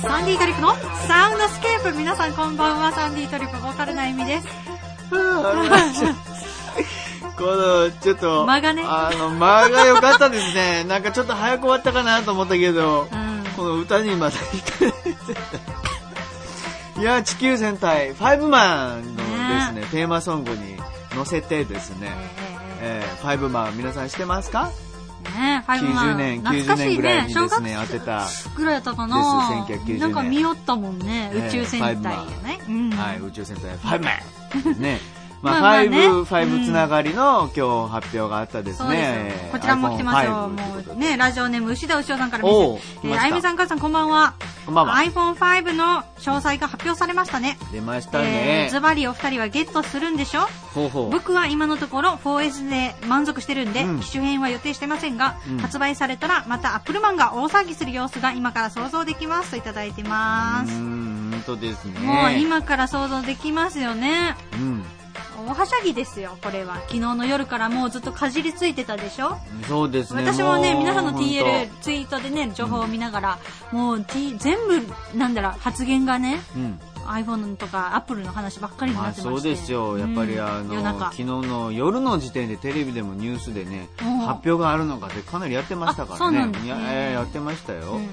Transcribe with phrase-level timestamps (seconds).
[0.00, 0.74] サンディートリップの
[1.06, 1.96] サウンドスケープ。
[1.96, 4.46] 皆さんこんばんは、サンディートリップボーカルなイミです。
[5.10, 5.16] こ
[7.44, 10.84] の、ちょっと、間がねあの、間が良かったですね。
[10.84, 13.44] なんかちょっと早く終わったかなと思ったけど、うん。
[13.56, 15.12] この歌にまた惹かれて
[16.94, 17.00] た。
[17.00, 19.22] いや、地球戦隊、ファイブマンので
[19.66, 20.76] すね、テーマソングに
[21.14, 22.10] 乗せてですね、
[22.80, 24.70] ええーファイブマン皆さん知ってますか？
[24.86, 24.89] ー
[25.20, 29.16] ねファイブマン ?90 年、懐か90しい年ぐらいにです小学ね、当てた、ぐらいやったかな
[29.66, 32.60] です1990年なんか見よったもんね、ええ宇宙戦隊やね。
[32.68, 32.90] うん。
[32.90, 35.00] はい、宇宙戦隊、ファイブマンね。
[35.42, 39.52] まあ、まあまあねファイブ、ファイブつながりの今日発表があったですそうです。
[39.52, 40.50] こちらも来てますよ。
[40.54, 42.86] iPhone5 もうね、ラジオネーム、牛田牛尾さんからおう見て。
[43.00, 44.34] 来ましたえーあゆみさん、母さん、こんばんは。
[44.66, 44.94] こんばんは。
[44.96, 47.58] iPhone5 の詳細が発表されましたね。
[47.72, 48.70] 出ましたえねー。
[48.70, 50.42] ズバリお二人はゲットするんでしょ？
[50.74, 51.10] ほうほう。
[51.10, 60.72] 僕は今のところ 4S で満足してるんで、うん機種変は予定してませんが、うん発売されたらまたアップルマンが大騒ぎする様子が今から想像できますといただいてます。
[60.72, 61.98] ん、本当ですね。
[62.00, 64.36] もう今から想像できますよね。
[64.52, 64.84] うん。
[65.46, 66.76] 大はしゃぎですよ、これは。
[66.88, 69.38] 昨日の夜からもうずっとかじりついてたでしょ？
[69.68, 70.22] そうですね。
[70.24, 73.38] 私もね、う皆さんの本 TL ツイートでね、情報を見ながら、
[73.72, 76.80] もう、T、全部、なんだろう、発言がね、当うん。
[77.06, 79.40] iPhone とか Apple の話ばっかりにまあなってまして。
[79.40, 79.98] そうですよ。
[79.98, 84.18] やっぱりうんあの、昨日の夜の時点でテレビでもニュースでね、うん。
[84.18, 86.38] 発表があるのかってかなりやってましたからね。
[86.38, 86.68] あそうなんですね
[87.10, 87.82] いや、ってましたよ。
[87.82, 88.04] うんうん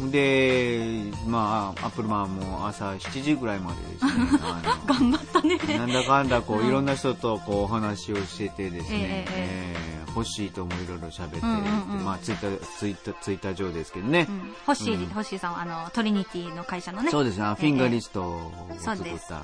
[0.00, 0.10] うん。
[0.10, 4.12] で、まあ、アップルマンも朝7時ぐらいまでですね、
[4.86, 5.58] 頑張ったね。
[5.78, 6.68] なんだかんだこう、うん。
[6.68, 11.40] いろんな人とこうお話をしててですね、えええー欲しいともいろいろ喋って、
[12.04, 14.26] まあツイッター、ツイッター、ツイッター上ですけどね。
[14.28, 14.54] うん。
[14.66, 15.06] ホッシー、うん。
[15.06, 17.10] ホッシーさんは、あの、トリニティの会社のね。
[17.10, 19.40] そうですね、フィンガーリストを作った、あ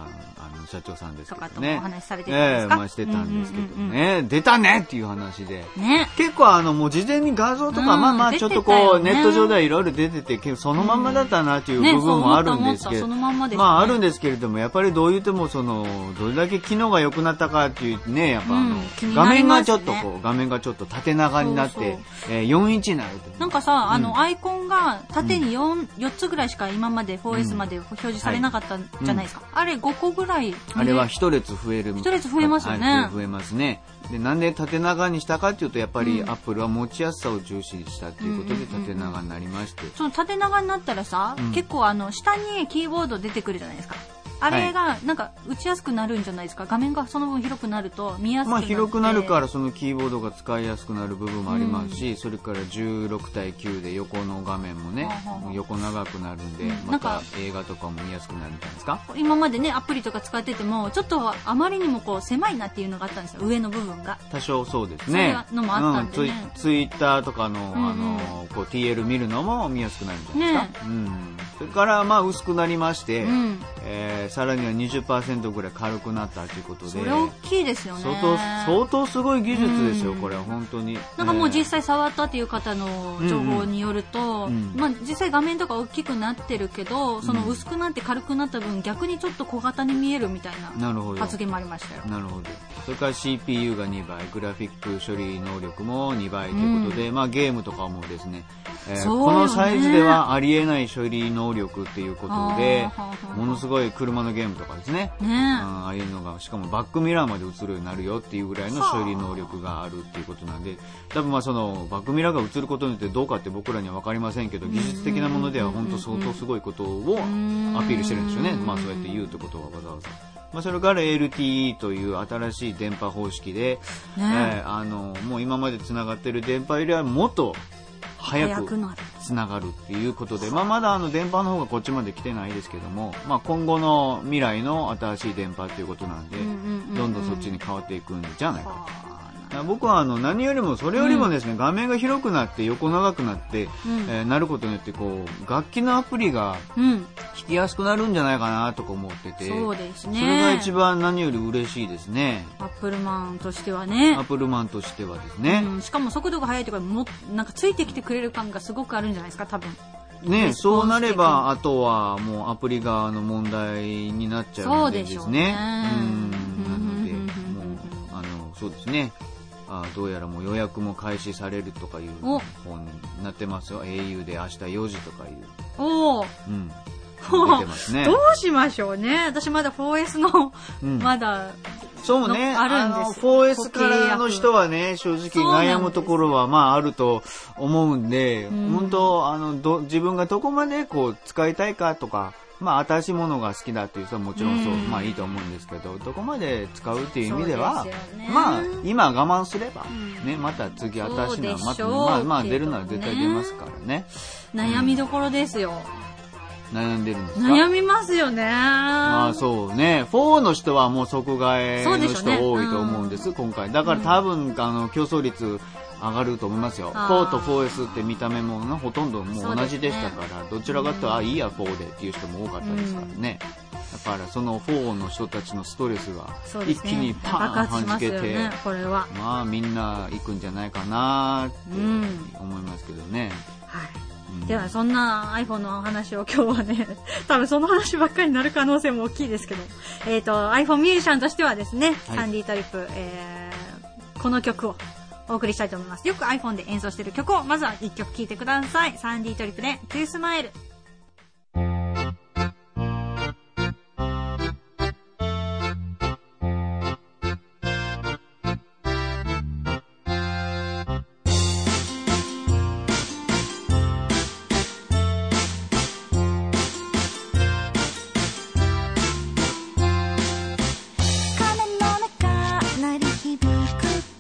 [0.58, 1.50] の社長さんですとけどね。
[1.50, 4.22] かともお話しされてたんですか、ええまあしてたんですけどね。
[4.28, 5.64] 出たねっていう話で。
[5.76, 6.08] ね。
[6.16, 7.86] 結構あの、もう事前に画像とか、うん。
[8.00, 15.86] まあまあちょっとこう、ネット上ではいろいろ出てて、結構そのまんまだったなっていうね部分もあるんですけど、のまああるんですけれども、やっぱりどう言ってもその、
[16.18, 18.76] どれだけ機能が良くなったかっていうね、やっぱあの
[19.14, 29.42] 画面がちょっとこう、画面がちょっと縦長になって、そえー4インチになるなんかさ、あうんの、アイコンが縦に 4, 4つぐらいしか今まで 4S まで表示されなかったんじゃないですか？
[29.54, 30.56] あれ5個ぐらい、ね。
[30.74, 32.18] あれは一列増えるみたいな。
[32.18, 33.82] 一列増えますよねはい増えますね。
[34.10, 39.82] で、なんで縦長にしたかっていうと、やっぱりうんアップルは持ちやすさを重視したっていうことで縦長になりまして。
[39.96, 43.96] その縦長になったらさ、うん結構あの、下にキーボード出てくるじゃないですか。
[44.40, 46.66] あれが、なんか、打ちやすくなるんじゃないですか？
[46.66, 48.74] 画面がその分広くなると、見やすくまあなって。
[48.74, 59.00] 広くなるからそのキーボードが使いやすくなる部分もありますし、それから16対9で横の画面もねはあはあ、横長くなるんでうん、まなんかた映画とかも見やすくなるんじゃないですか？
[59.16, 63.40] 今までね、アプリとか使ってても、ちょっとあまりにもこう、狭いなっていうのがあったんですよ。
[63.42, 64.18] 上の部分が。
[64.30, 65.32] 多少そうですね。
[65.50, 70.86] そういうのもあったんでねうんツイッターとかの、うんうんあの、こう TL 見るのも見やすくなるんじゃないですか？
[70.86, 71.36] うん。
[71.58, 73.58] それから、まあ薄くなりまして、うん。
[74.26, 78.02] えーさらには20%ぐらい軽くなったということで、それ大きいですよね。
[78.02, 80.98] 相当、相当すごい技術ですよ、うんこれは本当に。
[81.16, 90.72] なんかもう実際、際触ったっていう方の情報によると、うんうんまあ実際画面とか大きくなってるけど、そのうん薄くなって軽くなった分逆にちょっと小型に見えるみたいな。
[91.18, 92.02] 発言もありましたよ。
[92.06, 92.50] なるほど。
[92.84, 98.44] それから CPU が2倍、グラフィック処理能力も2倍ということで、まあゲームとかもですね、
[98.88, 102.88] えーねこのサイズではありえない処理能力っていうことで
[103.34, 110.76] ものすごい車のゲームとかですね、ねうんああいうのが、しかもバックミラーまで映るようになるよっていうぐらいの処理能力があるっていうことなんで、
[111.10, 118.52] 多分まあそのバックミラーが映ることによってどうかって僕らには分かりませんけど、技術的なものでは本当相当すごいことをアピールしてるんですよね。
[118.52, 120.08] まあそうやって言うってことはわざわざ。
[120.52, 123.78] まあそれから LTE という新しい電波方式で、
[124.16, 127.54] ねえーあの、もう今まで繋がってる電波よりはもっと
[128.18, 128.78] 早く。
[129.20, 136.36] つながるっていうことで、まあ、まだあの電波の方がこっちまで来てないですけども、まあ、今後の未来の新しい電波っていうことなんで、
[136.96, 139.16] どんどんそっちに変わっていくんじゃないかはあ
[139.48, 143.70] だから僕はあの何よりもそれよりもですね、画面が広くなって横長くなって、うん。
[144.08, 146.56] えーなることによってこう楽器のアプリが
[147.36, 147.46] うん。
[147.46, 150.18] 弾きやすくなるんじゃないかなとか思っててそうですね。
[150.18, 154.24] それが一番何より嬉しいですねアップルマンとしてはねアッ。
[154.24, 159.70] プルマンとしてはですね、うん、しかも速度が速いとかもなんかついてきてくれる感がすごくあるんじゃないですか多分
[160.22, 165.18] ね、そうなれば、あとはもうアプリ側の問題になっちゃうんでですね。
[165.18, 165.56] そうでしょうね
[165.94, 166.30] うん。
[166.64, 167.76] なので、うんもう、
[168.12, 169.12] あの、そうですね。
[169.68, 173.84] あどうやらもう予約も開始されるとかいうお本になってますよ。
[173.84, 175.44] au で明日4時とかいう。
[175.78, 176.70] おお、うん。
[177.22, 178.04] 出てますね。
[178.04, 178.12] ど。
[178.14, 179.26] うしましょうね。
[179.26, 180.52] 私まだ 4S の、
[180.82, 180.98] うん。
[180.98, 181.52] まだ
[182.06, 182.54] そうね。
[182.54, 183.20] あるんです。
[183.20, 187.22] あの 4S からの人はね、正直悩むところはまああると
[187.56, 188.70] 思うんで、ん。
[188.70, 194.88] 本当、あの、ど、自分がどこまでこう使いたいかとか、まあ新しいものが好きだっていう人はもちろんそう、うん。
[194.88, 200.24] まあいいと思うんですけど、どこまで使うっていう意味ではでね、まあ今我慢すれば、ん。
[200.24, 204.06] ね、また次新しいのはま、まあまあ出るのは絶対出ますからね。
[204.54, 205.82] 悩みどころですよ。
[206.72, 207.46] 悩んでるんですか？
[207.46, 208.44] 悩みますよね。
[208.44, 210.06] まあそうね。
[210.12, 213.70] 4の人はもう即替えの人多いと思うんです、今回。
[213.72, 215.60] だから多分、あの、競争率
[216.02, 216.92] 上がると思いますよ。
[216.94, 223.38] あー4と 4S って見た目もねほとんどもう同じでしたから、どちらかとあ、いいや、4でっていう人も多かったですからね。
[223.92, 226.26] だからその4の人たちのストレスが
[226.66, 229.06] 一気にパ爆ーンはじけて、ね、これは。
[229.18, 233.32] まあみんな行くんじゃないかなってうん思いますけどね。
[233.66, 233.88] はい。
[234.40, 236.86] うんでは、そんな iPhone のお話を今日はね、
[237.26, 239.62] 多分その話ばっかりになる可能性も大きいですけど、
[240.06, 244.76] えっ、と、iPhone ミュージシャンとしてはですね、はいサンディトリップ、えー、この曲を
[245.28, 246.06] お送りしたいと思います。
[246.06, 248.96] よく iPhone で演奏してる曲を、まずは1曲聴いてください。
[248.98, 250.50] サンディトリップで、トゥースマイル。
[273.74, 274.15] く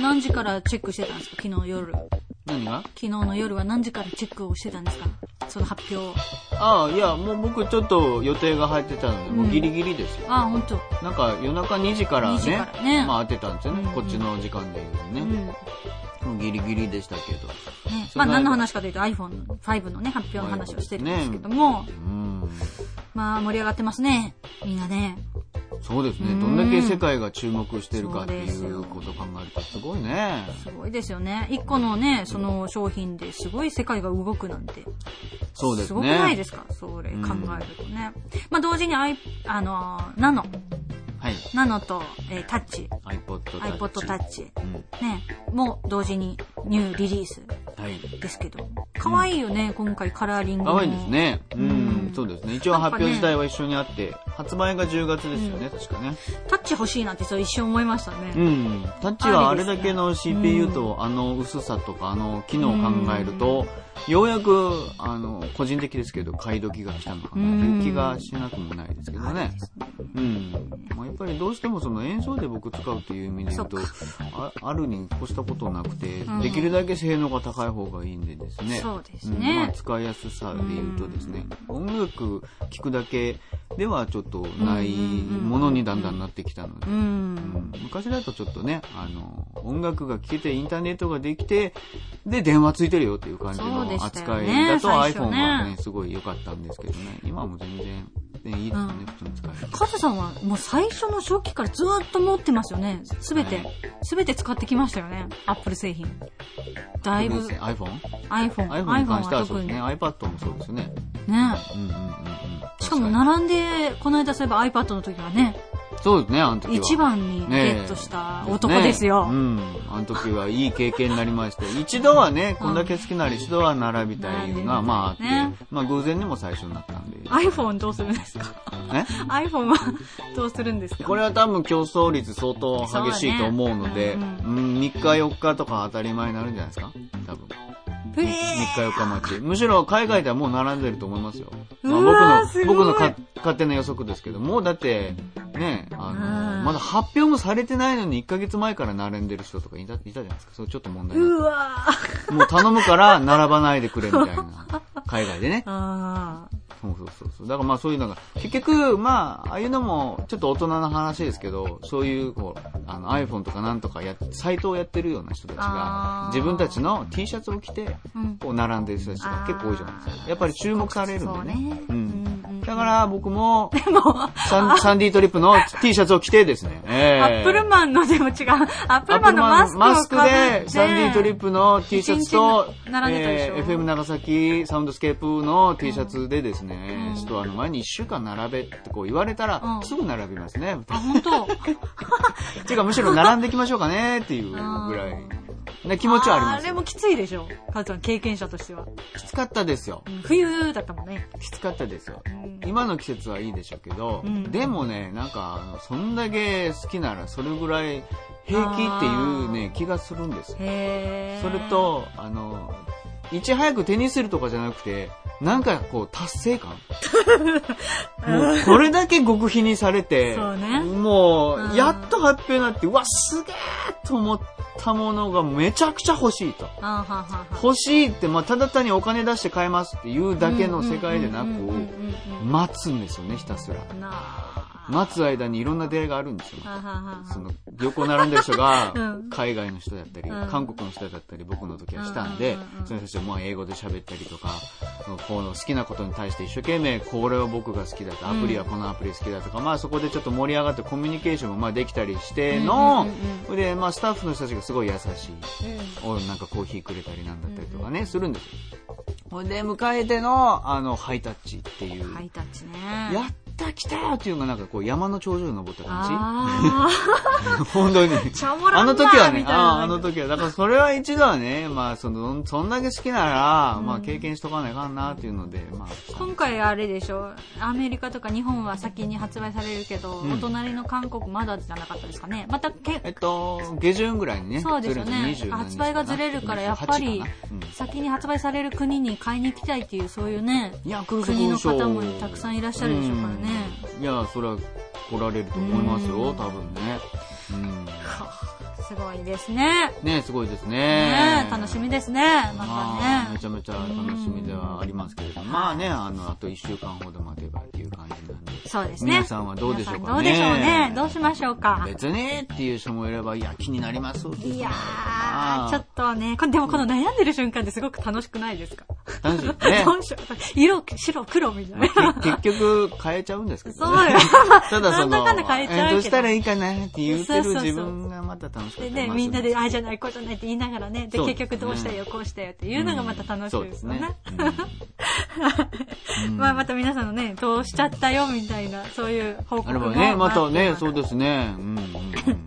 [0.00, 1.92] 何時からチェックしてたんですか昨日夜？
[2.46, 2.82] 何が？
[2.82, 5.08] 昨日の夜は何時からチェックをしてたんですか？
[5.48, 6.18] その発表。
[6.58, 10.26] ああ、いや、もう僕ちょっと予定が入ってたので、もうギリギリですよ。
[10.28, 11.04] あ、本当。
[11.04, 15.20] なんか夜中2時から2時ねからね、まあ当てたんですよね、うんこっちの時間で言うとね。
[15.20, 15.46] うん。
[15.46, 15.56] ね、
[16.24, 17.48] もうギリギリでしたけど。
[18.10, 22.50] そまあ何の話かというと iPhone5 のね、発表の話をしてるんですけども、うん。
[23.14, 24.34] まあ盛り上がってますね。
[24.64, 25.18] みんなね。
[25.82, 26.32] そうですね。
[26.32, 30.46] うんどんだけ世界が注目してるかっていそうことを考えるとすごいね。
[30.62, 31.48] すごいですよね。
[31.50, 34.84] 一個のね、その商品ですごい世界が動くなんて。
[35.52, 35.86] そうですね。
[35.88, 36.64] すごくないですか？
[36.70, 37.16] それ考
[37.60, 38.12] えるとね。
[38.50, 39.16] まあ同時に i、
[39.46, 40.44] あの、ナノ、
[41.18, 41.34] はい。
[41.54, 43.78] ナノと、えータッチ、iPod Touch。
[43.78, 44.72] iPod Touch、うん。
[44.72, 47.40] ね、もう同時にニューリリース
[47.78, 47.98] はい。
[48.20, 48.68] ですけど。
[48.98, 50.72] 可愛いよね、今回カラーリングも。
[50.72, 51.40] 可愛いですね。
[51.54, 51.68] ううん
[52.10, 52.12] ん。
[52.14, 52.54] そうですね。
[52.54, 56.16] 一応発表自体は一緒にあって、発売が10月ですよね、確かね。
[56.48, 58.30] タッチ欲しいなってそう一瞬思いましたうね。
[58.44, 58.84] ん。
[59.02, 63.66] タッチはあれだけの CPU とあの薄さとかあの機能を考えると、
[64.08, 69.52] ようやく、あの、個人的ですけど、買い時が来たのかなという気がしなくもないですけどね。
[70.14, 70.52] うん。
[70.96, 73.78] まあ、やっぱりどうしてもその演奏で僕使うという意味で言うと、
[74.34, 78.80] ああるに越したことなくて、うんできるだけ性能が高い方がいいんでですね。
[78.84, 79.72] そうですんまねあ、。
[79.72, 83.38] 使いやすさで言うとですね、音楽聴くだけ
[83.78, 86.86] ではちょっとないものにだんだんなってきたので。
[86.86, 86.90] う、。
[86.90, 87.34] うん。
[87.34, 91.72] ん昔だとちょっとね、あの、音楽が聴けて、インターネットができて、
[92.26, 98.06] で、電話ついてるよっていう感じの扱いねだと最初 iPhone ねがね、すごい良かったんですけどね、今はもう全然、
[98.44, 99.68] ね、いいですよね、うん普通に使える。
[99.72, 103.00] カズさんはもう最初の初期からずっと持ってますよね。
[103.20, 103.66] すべてはい、
[104.02, 105.28] すべて使ってきましたよね。
[105.46, 106.06] アップル製品。
[107.02, 109.00] だいぶ、iPhone?iPhone iPhone。
[109.00, 109.66] に関してはは特に。
[109.66, 109.66] そうですね。
[109.66, 109.82] ね。
[109.82, 110.94] iPad もそうですよね。
[111.28, 111.54] うんうんうんうん。
[112.80, 115.56] しかも並んで、この間そういえば iPad の時はね、
[116.04, 116.74] そうですね、あの時は。
[116.74, 119.24] 一番にゲットした男ですよ。
[119.24, 119.60] ねうん。
[119.90, 127.16] あの時はいい経験になりまして、一度はね、こんだけ好きなら一度は並びたいのが、うんまああって、ねまあ偶然にも最初になったんで。
[127.30, 128.44] iPhone どうするんですか？
[128.92, 129.76] ね ?iPhone は
[130.36, 131.04] どうするんですか？
[131.04, 136.92] これは多分競争率相当激しいと思うので、うん、3日4日とか当たり前になるんじゃないですか？
[137.26, 137.48] 多分。
[138.22, 139.40] へ3日4日待ち。
[139.40, 141.52] むしろ海外ではもう並んでると思いますよ。
[141.82, 145.14] まあ、僕の、僕のか勝手な予測ですけど、もうだって、
[145.54, 150.54] ね、あの、うんまだ発表もされてないのに1ヶ月前から並んでる人とかいたいたじゃないですか。
[150.54, 151.86] それちょっと問題うわ
[152.30, 154.82] もう頼むから並ばないでくれみたいな。
[155.06, 155.64] 海外でね。
[156.92, 157.48] あそうそうそうそう。
[157.48, 167.96] だからまあそういうのが、結局、まあ、ああいうのも、ちょっと大人の話ですけど、そういう、こう、あの iPhone とかなんとかや、サイトをやってるような人たちが自分たちの T シャツを着て。
[168.40, 170.28] こう、並んでる人たちが結構多いじゃないですか。
[170.28, 171.82] やっぱり注目されるんでね。
[171.88, 172.23] うん。
[172.72, 173.70] うんだから僕も、
[174.48, 178.34] サンサンディートリップの T シャツを着てですね、えアップルマンのでも違う。
[178.88, 190.78] アップルマンのマスクをマスクで、サンディートリップの T シャツとえー FM 長崎サウンドスケープの T シャツでですね、うんストアの前に1週間並べってこう言われたら、うんすぐ並びますね。
[190.88, 191.44] あ、本当。
[191.44, 194.56] っていうかむしろ並んでいきましょうかねっていうぐ
[194.96, 195.43] らい
[195.88, 196.72] な気持ちはありますあれ。
[196.72, 197.46] もきついでしょ。
[197.72, 198.86] カズさん、経験者としては。
[199.16, 200.10] きつかったですよう。
[200.10, 201.28] ん冬だったもんね。
[201.40, 202.22] きつかったですよ。
[202.26, 208.02] うん今の季節はいいでしょうけど、うんでもね、なんか、そんだけ好きならそれぐらい
[208.46, 210.56] 平気っていうね、気がするんですよ。
[210.58, 212.74] それ、と、あの、
[213.32, 215.10] いち早く手にするとかじゃなくて、
[215.40, 216.72] なんかこう達成感？
[218.26, 220.80] もうこれだけ極秘にされて、ね。
[220.80, 224.40] もうやっと発表になって、うわ、すげーと思っ
[224.78, 226.68] たものがめちゃくちゃ欲しいと。
[227.62, 231.46] 欲しいって、まあ、ただ単にお金出して買えますっていうだけの世界でなく
[232.44, 233.76] 待つんですよね、ひたすら。
[234.88, 236.58] 待つ間にいろんな出会いがあるんですよ。
[236.64, 244.50] はははその、横並んでる人が うん、海外の人だったり、うん韓国の人だったり、僕の時はしたんでその人たちはもう英語で喋ったりとか、
[245.28, 253.06] この好きなことに対して一生懸命、これを僕が好きだと、アプリはこのアプリ好きだとか、まあそこでちょっと盛り上がってコミュニケーションもまあできたりしての
[253.48, 256.26] で、まあスタッフの人たちがすごい優しい。
[256.26, 258.50] なんかコーヒーくれたりなんだったりとかね、するんですよ。
[259.30, 262.12] ほんで、迎えての、あの、ハイタッチっていう。
[262.12, 263.10] ハイタッチね。
[263.12, 266.88] やった来たよっていうのがなんかこう山の頂上に登った感あ
[267.58, 268.12] じ 本当に。
[268.72, 270.26] あの時はねあああの時は。
[270.28, 275.88] だからそれは一度はね、まあその、そんだけ好きなら、まあ経験しとかないかんなっていうので、まあ。
[276.16, 277.30] 今回あれでしょ？
[277.60, 280.32] アメリカとか日本は先に発売されるけど、うん。
[280.32, 282.46] お隣の韓国まだじゃなかったですかね？
[282.50, 284.60] またけえっと、下旬ぐらいにね。
[284.60, 285.34] そうですよね。
[285.34, 287.30] ずれて27発売がずれるからやっぱり28かな。
[287.52, 287.60] うん。
[287.72, 290.72] 先に発売される国に買いに行きたいっていうそういうね
[291.06, 294.56] 国の方もたくさんいらっしゃるでしょうからね、うんいや、それは
[295.10, 296.98] 来られると思いますよ、うん多分ね。
[297.52, 297.86] うん。
[298.86, 299.92] すごいですね。
[300.02, 301.48] ね、すごいですねね。
[301.50, 302.22] 楽しみですね。
[302.58, 303.34] ままあ、たね。
[303.34, 308.03] めちゃめちゃ楽しみではありますけれども、まあね、あの、あと1週間ほど待てばっていう感じ。
[308.66, 309.12] そうですね。
[309.12, 310.06] 皆さんはどうでしょうかね。
[310.08, 310.92] どうでしょうね。
[310.94, 311.82] どうしましょうか。
[311.86, 314.26] 別にっていう人もいれば、いや、気になります。
[314.42, 318.84] いやー、ちょっとね、でもこの悩んでる瞬間ってすごく楽しくないですか？
[319.22, 319.54] 楽 しいね。
[320.54, 322.14] 色、白、黒みたいな。
[322.14, 324.18] け結局変えちゃうんですけどそうよ。
[324.70, 325.98] ただその、なんだかんだ変えちゃうけど。
[325.98, 330.46] うしたらいいかなって言ってる自分がまた楽しかったでりね、みんなで、ああじゃない、こうじゃないって。
[330.46, 334.16] 言いながらね、で、結局どうしたよ、こうしたよっていうのがまた楽しいですよね。
[336.36, 338.53] まあ、また皆さんのね、どうしちゃったよ、みたいな、
[338.94, 341.54] そういう報告もあればね、またね、そうですね。
[341.58, 341.84] うんうんうん。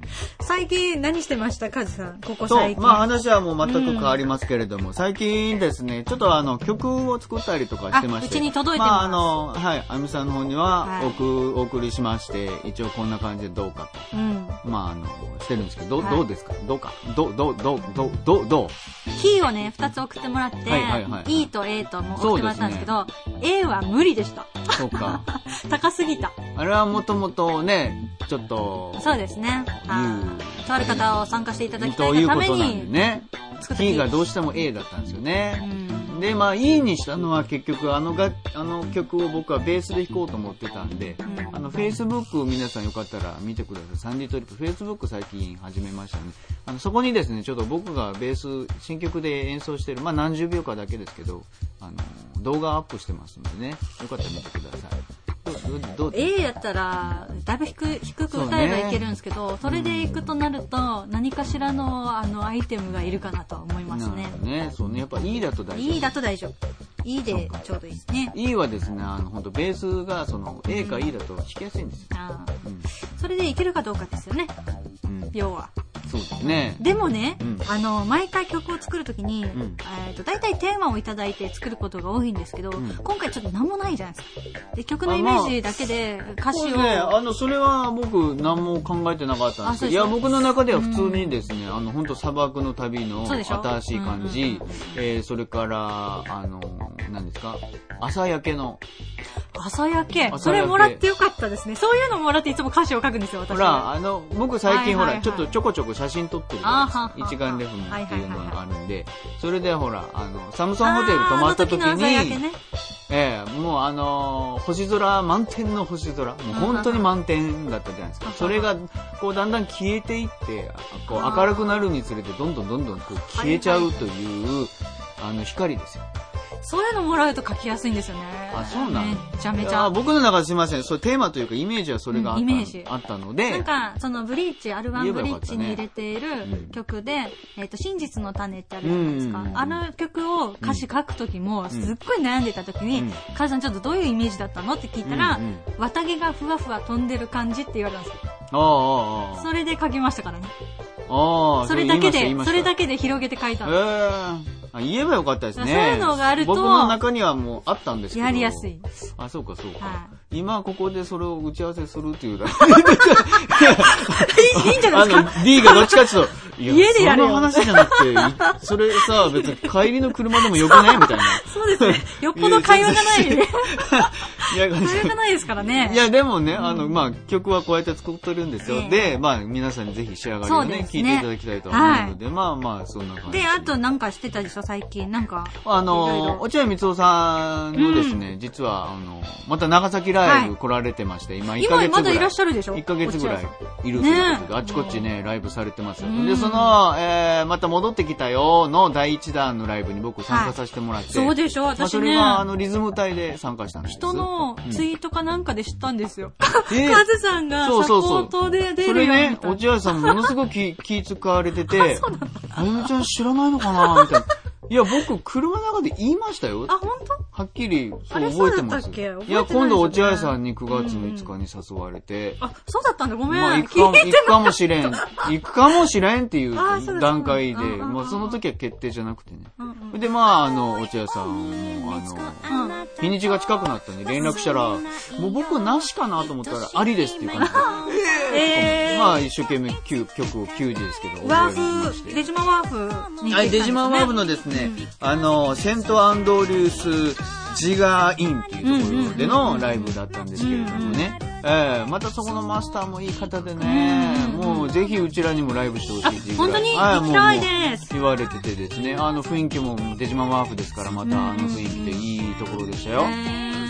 [0.41, 1.69] 最近何してました？
[1.69, 2.81] カズさん、ここ最近。
[2.81, 8.35] まあ話はもう全く変わりますけれども、最近ですね、ちょっとあの、曲を作ったりとかしてまして。
[8.35, 14.17] あうちに届いてますまああの、はい、あみさんの方にははいお送りしまして、一応こんな感じでどうかと。
[14.17, 14.47] うん。
[14.65, 15.05] まああの、
[15.41, 16.53] してるんですけど、どうはいどうですか？
[16.67, 16.91] どうか？
[17.15, 18.67] どう、どう、どう、どう、どう、どう？
[19.21, 23.05] キーをね、二つ送ってもらって、はいはいはいはい E と A とも送ってもらったんですけど、
[23.41, 24.45] A は無理でした。
[24.73, 25.21] そうか。
[25.69, 26.31] 高すぎた。
[26.55, 29.65] あれはもともとね、ちょっと、そうですね。
[29.87, 33.23] はいとある方を参加していただきたといがためいうことなんでに、ね。
[33.77, 35.53] キーがどうしても A だったんですようね。
[35.65, 35.86] ん。
[36.19, 43.97] で、まあ、E にしたのは結局あのが、あの曲を僕はベースで弾こうと思ってたんで、うんあの、Facebook 皆さんよかったら見てください。
[43.97, 46.23] サンディトリップ、Facebook 最近始めましたね。
[46.65, 51.43] あの、そこにですね、ちょっと僕がベース、新曲で演奏してる、まあ何十秒かだけですけど、
[51.79, 53.75] あの、動画アップしてますのでね、よ
[54.07, 55.26] かったら見てください。
[55.51, 64.27] ど、どう、A やったら、だいぶ低く低く歌えばいけるんですけど、そ,、れでいくとなると、何かしらの、あの、アイテムがいるかなとは思いますね。
[64.41, 64.71] ね。
[64.75, 64.99] そうね。
[64.99, 65.95] やっぱ E だと大丈夫。
[65.95, 66.87] E だと大丈夫。
[67.03, 68.31] E でちょうどいいですね。
[68.35, 72.07] E はですね、あの、本当ベースが、その、A か E だと弾きやすいんですよ。
[72.15, 72.81] あうん。
[73.17, 74.47] それでいけるかどうかですよね、
[75.05, 75.29] うん。
[75.33, 75.69] 要は。
[76.09, 76.75] そうですね。
[76.79, 77.59] でもね、うん。
[77.67, 79.45] あの、毎回曲を作るときに、ん。
[80.07, 82.95] えっと、大体テーマをいただいて作ることが多いんですけど、ん。
[83.03, 84.75] 今回ちょっと何もないじゃないですか。
[84.75, 94.59] で、曲のイメージだけで歌詞を、そうね、あの、それは僕何も考えてなかったんですけど、いや、僕の中では普通にですね、あの、本当砂漠の旅の新しい感じ。
[94.95, 96.61] えーそれから、あの、
[97.11, 97.57] 何ですか、
[97.99, 98.79] 朝焼けの、
[99.53, 100.31] 朝焼け。
[100.37, 101.75] それもらってよかったですね。
[101.75, 103.57] そういうのもらっていつも歌詞を書くんですよ、私。
[103.57, 107.11] ほら、あの、僕最近ほら、ちょっとちょこちょこ写真撮ってるじゃないですか。
[107.17, 109.05] 一眼レフもっていうのがあるんで、
[109.39, 112.51] それでほら、あの、サムソンホテル泊まった時にね、
[113.09, 118.31] ええもうあのー星空、満天の星空、もう本当に満天だったじゃないですか。
[118.33, 118.75] それが、
[119.21, 120.71] こうだんだん消えていって、
[121.07, 124.67] こう明るくなるにつれてどんどんどんどんこう消えちゃうという、
[125.21, 126.03] あの光ですよ。
[126.63, 128.23] そういうのもらうと書きやすいんですよね。
[128.53, 129.07] あそうなの？
[129.07, 129.89] めちゃめちゃ。
[129.89, 130.83] 僕の中ですいません。
[130.83, 136.33] それテーマというかイメージはそれがあった,、うんイメージあったので、なんか、そのブリーチ、アルバムブリーチに入れているう
[136.67, 139.41] ん曲で、えっ、と、真実の種ってあるじゃないですか。
[139.41, 144.73] うんあの曲を歌詞書くときも、すっごい悩んでたときに、うんカズさんちょっとどういうイメージだったの？
[144.73, 148.31] って聞いたら、うんうん綿毛がふわふわ飛んでる感じって言われたんですよ。
[148.51, 150.47] ああ、それで書きましたからね。
[151.09, 153.75] ああ、それだけで、それだけで広げて書いたえの。
[154.53, 155.65] えあ言えばよかったですね。
[155.65, 158.25] そういうのがあると僕の中にはもうあったんですけど。
[158.25, 158.79] やりやすい。
[159.17, 159.85] あ、そうか、そうか。
[159.85, 162.45] は今ここでそれを打ち合わせするっていうだ
[164.67, 165.31] いいいんじゃないですか？
[165.31, 168.15] あの、D がどっちかっていうと、いや家でやれよその話じゃなくて、い
[168.65, 171.23] それさ、別に帰りの車でもよくないみたいな。
[171.53, 171.95] そうですね。
[172.21, 173.25] よっぽど会話がない。
[173.25, 173.37] 会
[174.55, 175.91] いや、話がないですからね。
[175.93, 178.77] いや、でもね、あの、まあ、曲はこうやって作ってるんですよ。
[178.77, 185.11] ええで、まあ、皆さんにぜひ仕上がりをね、ね聞いていただきたいと思うので、まあまあ、そんな感じで、あとなんかしてたでしょ、最近。
[185.11, 185.45] なんか。
[185.65, 191.85] あの、ろ落合光夫さんのですね、実は、あの、また長崎ライブ来られてまして、今1ヶ月ぐらい。
[191.87, 193.47] 今まだいらっしゃるでしょ？1ヶ月ぐらい
[193.83, 201.13] いるということで、あちこちね、ライブされてますで、その、えー、また戻ってきたよの第一弾のライブに僕参加させてもらって。
[201.13, 201.87] そうでしょ、まあ、私ね。
[201.89, 203.93] それは、あの、リズム隊で参加したんです。
[203.93, 206.33] 人のツイートかなんかで知ったんですよ。
[206.71, 209.37] え カズさんがサポートで出それね。
[209.43, 211.99] 落合さんものすごく気気使われてて、
[212.55, 214.25] あゆみちゃん知らないのかなみたいな。
[214.69, 216.65] いや、僕、車の中で言いましたよ。
[216.67, 217.16] あ、本当？
[217.37, 218.89] はっきり、そう覚えてます。
[218.89, 223.15] いいや、今度落合さんに9月の5日に誘われて、あ、そうだったんだ。
[223.15, 223.41] ごめん。
[223.41, 224.91] まあ、行くか行くかもしれん。
[225.29, 226.55] 行くかもしれんっていう
[226.99, 229.99] 段階で、そうだうんうんうんもうその時は決定じゃなくてね。
[229.99, 234.79] で、まあ、あの、落合さんも、あの、うん日にちが近くなったんで連絡したら、も
[235.27, 237.59] う僕なしかなと思ったら、ありですっていう感じで。
[238.33, 242.13] えー、 まあ、一生懸命曲を9時ですけど、ワーフ。
[242.13, 243.35] デジマワーフにね。
[243.35, 251.17] はい、デジマンワーブのですね、あの、セントアンドリュースジガーインっていうところでのライブだったんですけれどもね。
[251.43, 257.93] ええまたそこのマスターもいい方でね、もうぜひうちらにもライブしてほしいっていう本当にはい行きたいです。
[257.93, 263.05] 言われててですね、あの雰囲気も出島ワーフですから、またあの雰囲気でいいところでしたよ。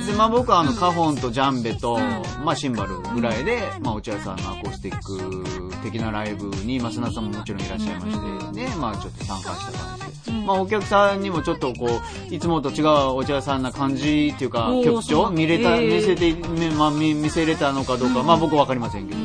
[0.07, 1.99] で、まあ僕はあの、カホンとジャンベと、
[2.43, 10.37] まあシンバルぐらいで、まあお茶屋さんのアコースティック的なライブに、増田さんももちろんいらっしゃいまして、で、まあちょっと参加した感じで。
[10.45, 11.89] まあお客さんにもちょっとこ
[12.29, 19.19] う、いつもと違うお茶屋さんな感じっていうか曲調見れた、見せて、みまあ見見せれたのかどうか、まあ僕わかりませんけど。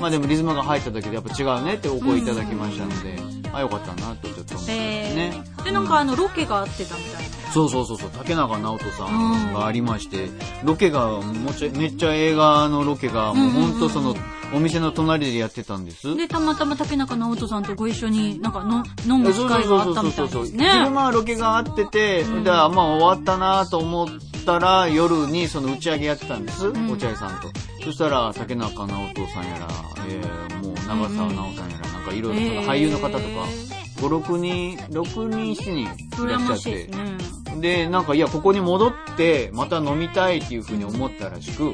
[0.00, 3.18] まあでもリズムが入っただけでやっぱ違うねってお声いただきましたので、
[3.52, 4.74] あ、よかったなとちょっと思ってますね。
[4.76, 7.27] えー、で、なんかあの、ロケがあってたみたいな。
[7.52, 10.28] そうそうそうそう、竹中直人さんがありまして、
[10.64, 14.14] ロケがもちゃめっちゃ映画のロケがもう本当その
[14.54, 16.14] お店の隣でやってたんです。
[16.16, 20.70] で、たまたま竹中直人さんとご一緒になんかの飲む機会があったみたいですね。
[20.70, 24.08] 昼間はロケがあってて、で、まあ終わったなと思っ
[24.46, 26.90] たら夜にその打ち上げやってたんです、ん。
[26.90, 27.48] お茶屋さんと。
[27.84, 29.68] そしたら竹中直人さんやら、
[30.08, 33.24] えー、もう長澤直さんやら、なんかいろいろ俳優の方とか、
[33.98, 36.90] 5、6人、6人、7人いらっしゃっ羨ましいです。
[36.90, 37.47] ね。
[37.60, 41.72] で、なんか、いや、ここに戻って、また飲みたいっていうふうに思ったらしく、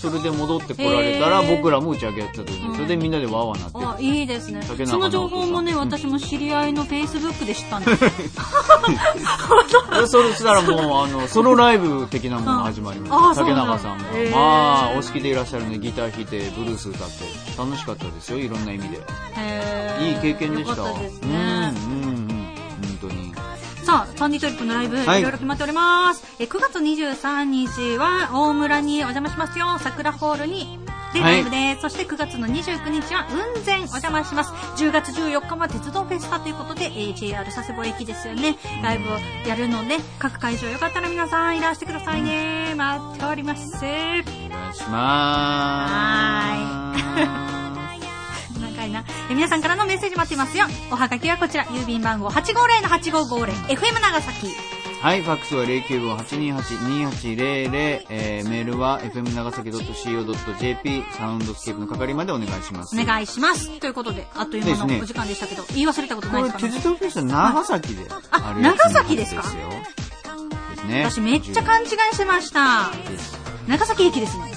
[0.00, 8.00] それで戻ってこられたら、僕らも打ち上げやってたというそれでみんなでわーわーなってあ、いいですねその情報もね、私も知り合いのフェイスブックで知ったんです。
[8.00, 8.10] で
[10.06, 13.44] それしたらもう、あの、ソロライブ的なものが始まりまああした。
[13.44, 14.04] 竹中さんも。
[14.32, 17.24] まあ、お好きでいらっしゃるね、ギター弾いて、ブルース歌って、
[17.58, 19.00] 楽しかったですよ、いろんな意味で。
[20.00, 20.76] いい経験でした。
[20.76, 21.74] よかったですうん、うん、ね。
[22.02, 22.05] うん。
[23.86, 26.24] さあ、サンディトリップのライブ、いはいろいろ決まっております。
[26.40, 29.78] え9月23日は大村にお邪魔しますよ。
[29.78, 30.80] 桜ホールに。
[31.14, 31.82] で、はいライブです。
[31.82, 34.50] そして9月の29日は雲仙お邪魔します。
[34.82, 38.56] 10月14日は鉄道フェスタということで、えー JR 佐世保駅ですよね。
[38.82, 39.12] ライブを
[39.46, 42.74] やるので、各会場よかったら皆さんいらしてくださいね。
[42.74, 43.72] 待っております。
[43.76, 47.14] お願いしまーす。
[47.14, 47.55] 長い
[48.92, 49.04] な。
[49.30, 50.66] え皆さんからのメッセージ待っていますよ。
[50.90, 54.48] おはがきはこちら、郵便番号850-8550、FM 長崎。
[55.02, 62.98] はい、ファックスは095-828-2800、えー、メールは fm 長崎 .co.jp サウンドスケープの係までお願いします。
[63.00, 63.78] お願いします。
[63.78, 66.66] ということで、あっという間のお時間でしたけど、言い忘れたことないこれ、ですか？
[66.68, 69.54] ね鉄道フェスは長崎でああるやつ長崎ですかです
[70.86, 71.04] ね。
[71.10, 72.90] 私めっちゃ勘違いしてました。
[73.68, 74.55] 長崎駅ですね。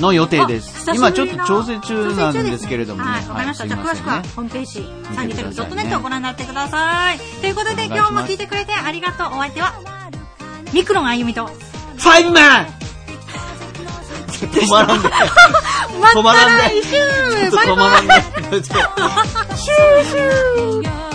[0.00, 3.10] の予定です今ちょっと調整中なんですけれどもね。
[3.10, 3.66] はい、わかりました。
[3.68, 7.18] じゃあ詳しくはねホームページ、サンディテレビ .net をご覧になってください。
[7.40, 9.26] ということで今日も聞いてくれてありがとう。
[9.34, 9.74] お相手は、
[10.72, 12.66] ミクロンあゆみと、ファイブマン
[14.38, 15.08] 止まらんで。
[15.08, 16.70] 止まらんで。
[17.50, 18.14] 止まらんで。
[18.14, 18.94] シュー
[20.04, 21.07] シュー